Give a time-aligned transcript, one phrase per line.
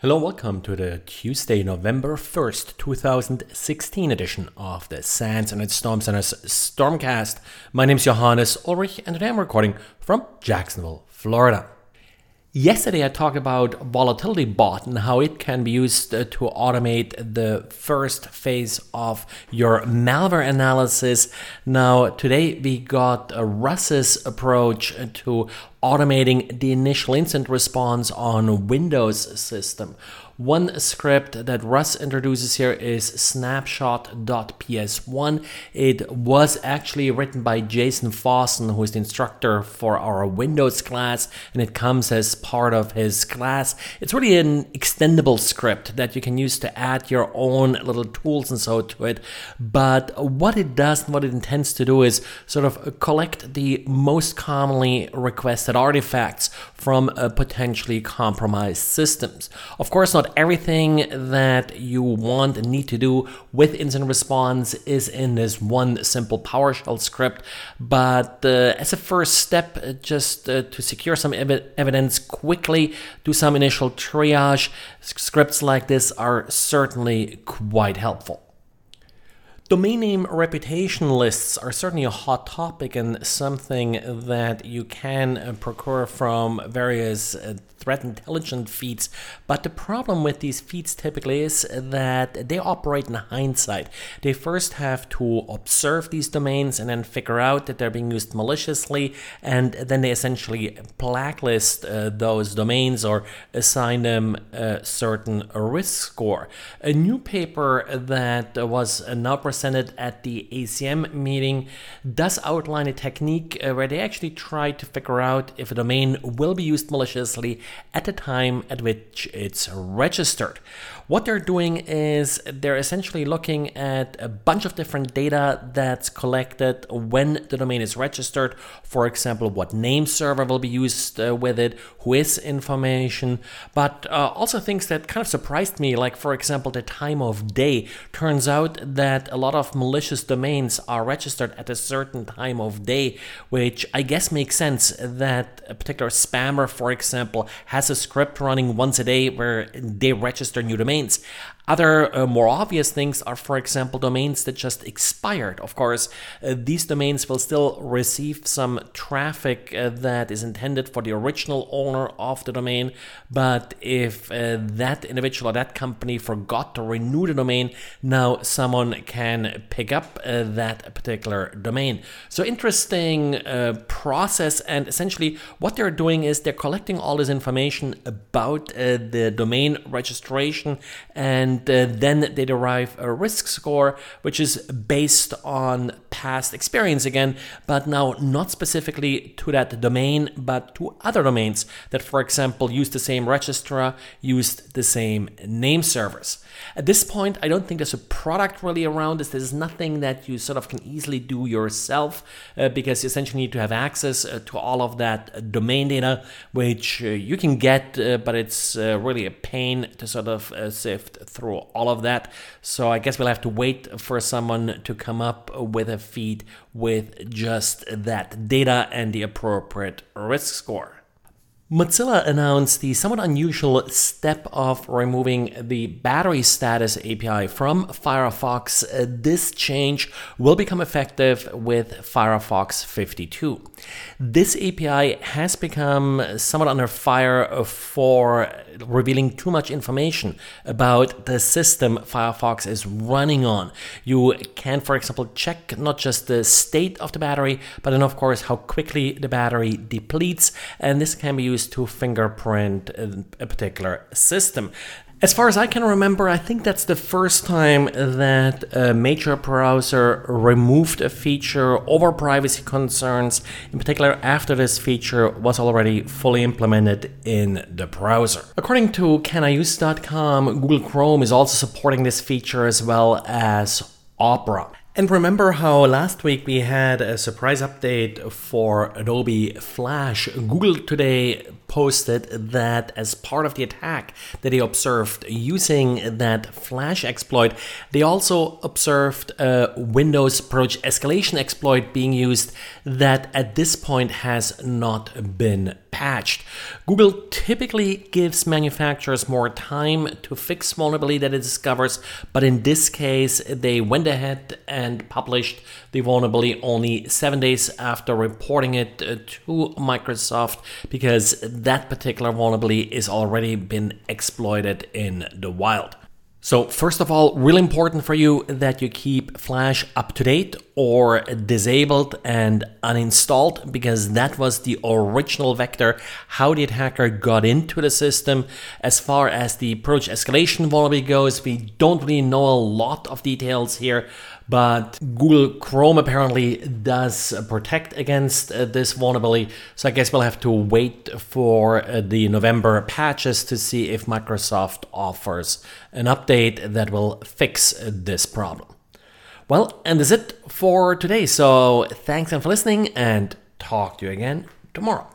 [0.00, 6.34] Hello, welcome to the Tuesday, November 1st, 2016 edition of the SANS and Storm Center's
[6.44, 7.40] Stormcast.
[7.72, 11.68] My name is Johannes Ulrich, and today I'm recording from Jacksonville, Florida.
[12.52, 17.66] Yesterday, I talked about Volatility Bot and how it can be used to automate the
[17.70, 21.28] first phase of your malware analysis.
[21.66, 25.48] Now, today we got Russ's approach to
[25.82, 29.96] automating the initial incident response on Windows system.
[30.38, 35.44] One script that Russ introduces here is snapshot.ps1.
[35.74, 41.26] It was actually written by Jason Fossen, who is the instructor for our Windows class,
[41.52, 43.74] and it comes as part of his class.
[44.00, 48.52] It's really an extendable script that you can use to add your own little tools
[48.52, 49.18] and so to it.
[49.58, 53.82] But what it does and what it intends to do is sort of collect the
[53.88, 59.50] most commonly requested artifacts from potentially compromised systems.
[59.78, 65.08] Of course, not everything that you want and need to do with incident response is
[65.08, 67.42] in this one simple PowerShell script.
[67.80, 72.94] But uh, as a first step, uh, just uh, to secure some ev- evidence quickly,
[73.24, 78.47] do some initial triage, scripts like this are certainly quite helpful.
[79.68, 86.06] Domain name reputation lists are certainly a hot topic and something that you can procure
[86.06, 87.58] from various uh,
[87.88, 89.08] threat intelligence feeds.
[89.46, 93.88] But the problem with these feeds typically is that they operate in hindsight.
[94.20, 98.34] They first have to observe these domains and then figure out that they're being used
[98.34, 106.12] maliciously, and then they essentially blacklist uh, those domains or assign them a certain risk
[106.12, 106.48] score.
[106.82, 111.68] A new paper that was now presented at the ACM meeting
[112.22, 116.18] does outline a technique uh, where they actually try to figure out if a domain
[116.22, 117.60] will be used maliciously
[117.94, 120.60] at the time at which it's registered.
[121.08, 126.84] What they're doing is they're essentially looking at a bunch of different data that's collected
[126.90, 128.54] when the domain is registered.
[128.82, 133.38] For example, what name server will be used uh, with it, WHOIS information,
[133.72, 137.54] but uh, also things that kind of surprised me, like, for example, the time of
[137.54, 137.88] day.
[138.12, 142.84] Turns out that a lot of malicious domains are registered at a certain time of
[142.84, 143.16] day,
[143.48, 148.76] which I guess makes sense that a particular spammer, for example, has a script running
[148.76, 151.20] once a day where they register new domains.
[151.68, 155.60] Other uh, more obvious things are, for example, domains that just expired.
[155.60, 156.08] Of course,
[156.42, 161.68] uh, these domains will still receive some traffic uh, that is intended for the original
[161.70, 162.92] owner of the domain,
[163.30, 167.70] but if uh, that individual or that company forgot to renew the domain,
[168.02, 172.00] now someone can pick up uh, that particular domain.
[172.30, 177.94] So, interesting uh, process, and essentially, what they're doing is they're collecting all this information
[178.06, 180.78] about the domain registration
[181.14, 187.04] and and uh, then they derive a risk score, which is based on past experience
[187.04, 187.36] again,
[187.66, 192.90] but now not specifically to that domain, but to other domains that, for example, use
[192.90, 196.38] the same registrar, used the same name servers.
[196.76, 199.28] At this point, I don't think there's a product really around this.
[199.28, 202.24] There's nothing that you sort of can easily do yourself
[202.56, 206.24] uh, because you essentially need to have access uh, to all of that domain data,
[206.52, 210.52] which uh, you can get, uh, but it's uh, really a pain to sort of
[210.72, 212.32] sift through all of that.
[212.62, 216.44] So I guess we'll have to wait for someone to come up with a feed
[216.72, 220.97] with just that data and the appropriate risk score.
[221.70, 228.86] Mozilla announced the somewhat unusual step of removing the battery status API from Firefox.
[229.22, 233.62] This change will become effective with Firefox 52.
[234.18, 238.50] This API has become somewhat under fire for
[238.86, 243.72] revealing too much information about the system Firefox is running on.
[244.04, 248.16] You can, for example, check not just the state of the battery, but then, of
[248.16, 252.90] course, how quickly the battery depletes, and this can be used used to fingerprint
[253.40, 254.70] a particular system.
[255.20, 259.34] As far as I can remember, I think that's the first time that a major
[259.34, 266.44] browser removed a feature over privacy concerns, in particular after this feature was already fully
[266.44, 268.42] implemented in the browser.
[268.56, 273.82] According to caniuse.com, Google Chrome is also supporting this feature as well as
[274.20, 274.70] Opera.
[274.98, 280.26] And remember how last week we had a surprise update for Adobe Flash?
[280.26, 287.04] Google today posted that as part of the attack that they observed using that Flash
[287.04, 287.54] exploit,
[287.92, 292.52] they also observed a Windows privilege escalation exploit being used
[292.84, 296.44] that at this point has not been patched.
[296.86, 302.00] Google typically gives manufacturers more time to fix vulnerability that it discovers,
[302.32, 305.60] but in this case, they went ahead and published
[305.92, 312.82] the vulnerability only seven days after reporting it uh, to Microsoft because that particular vulnerability
[312.82, 315.96] is already been exploited in the wild.
[316.40, 320.54] So, first of all, really important for you that you keep Flash up to date
[320.76, 325.98] or disabled and uninstalled because that was the original vector
[326.28, 328.46] how the attacker got into the system.
[328.82, 333.24] As far as the privilege escalation vulnerability goes, we don't really know a lot of
[333.24, 334.08] details here,
[334.48, 339.52] but Google Chrome apparently does protect against uh, this vulnerability.
[339.76, 344.06] So I guess we'll have to wait for uh, the November patches to see if
[344.06, 345.62] Microsoft offers
[345.92, 348.68] an update that will fix this problem.
[349.48, 351.26] Well, and that's it for today.
[351.26, 355.08] So thanks and for listening and talk to you again tomorrow.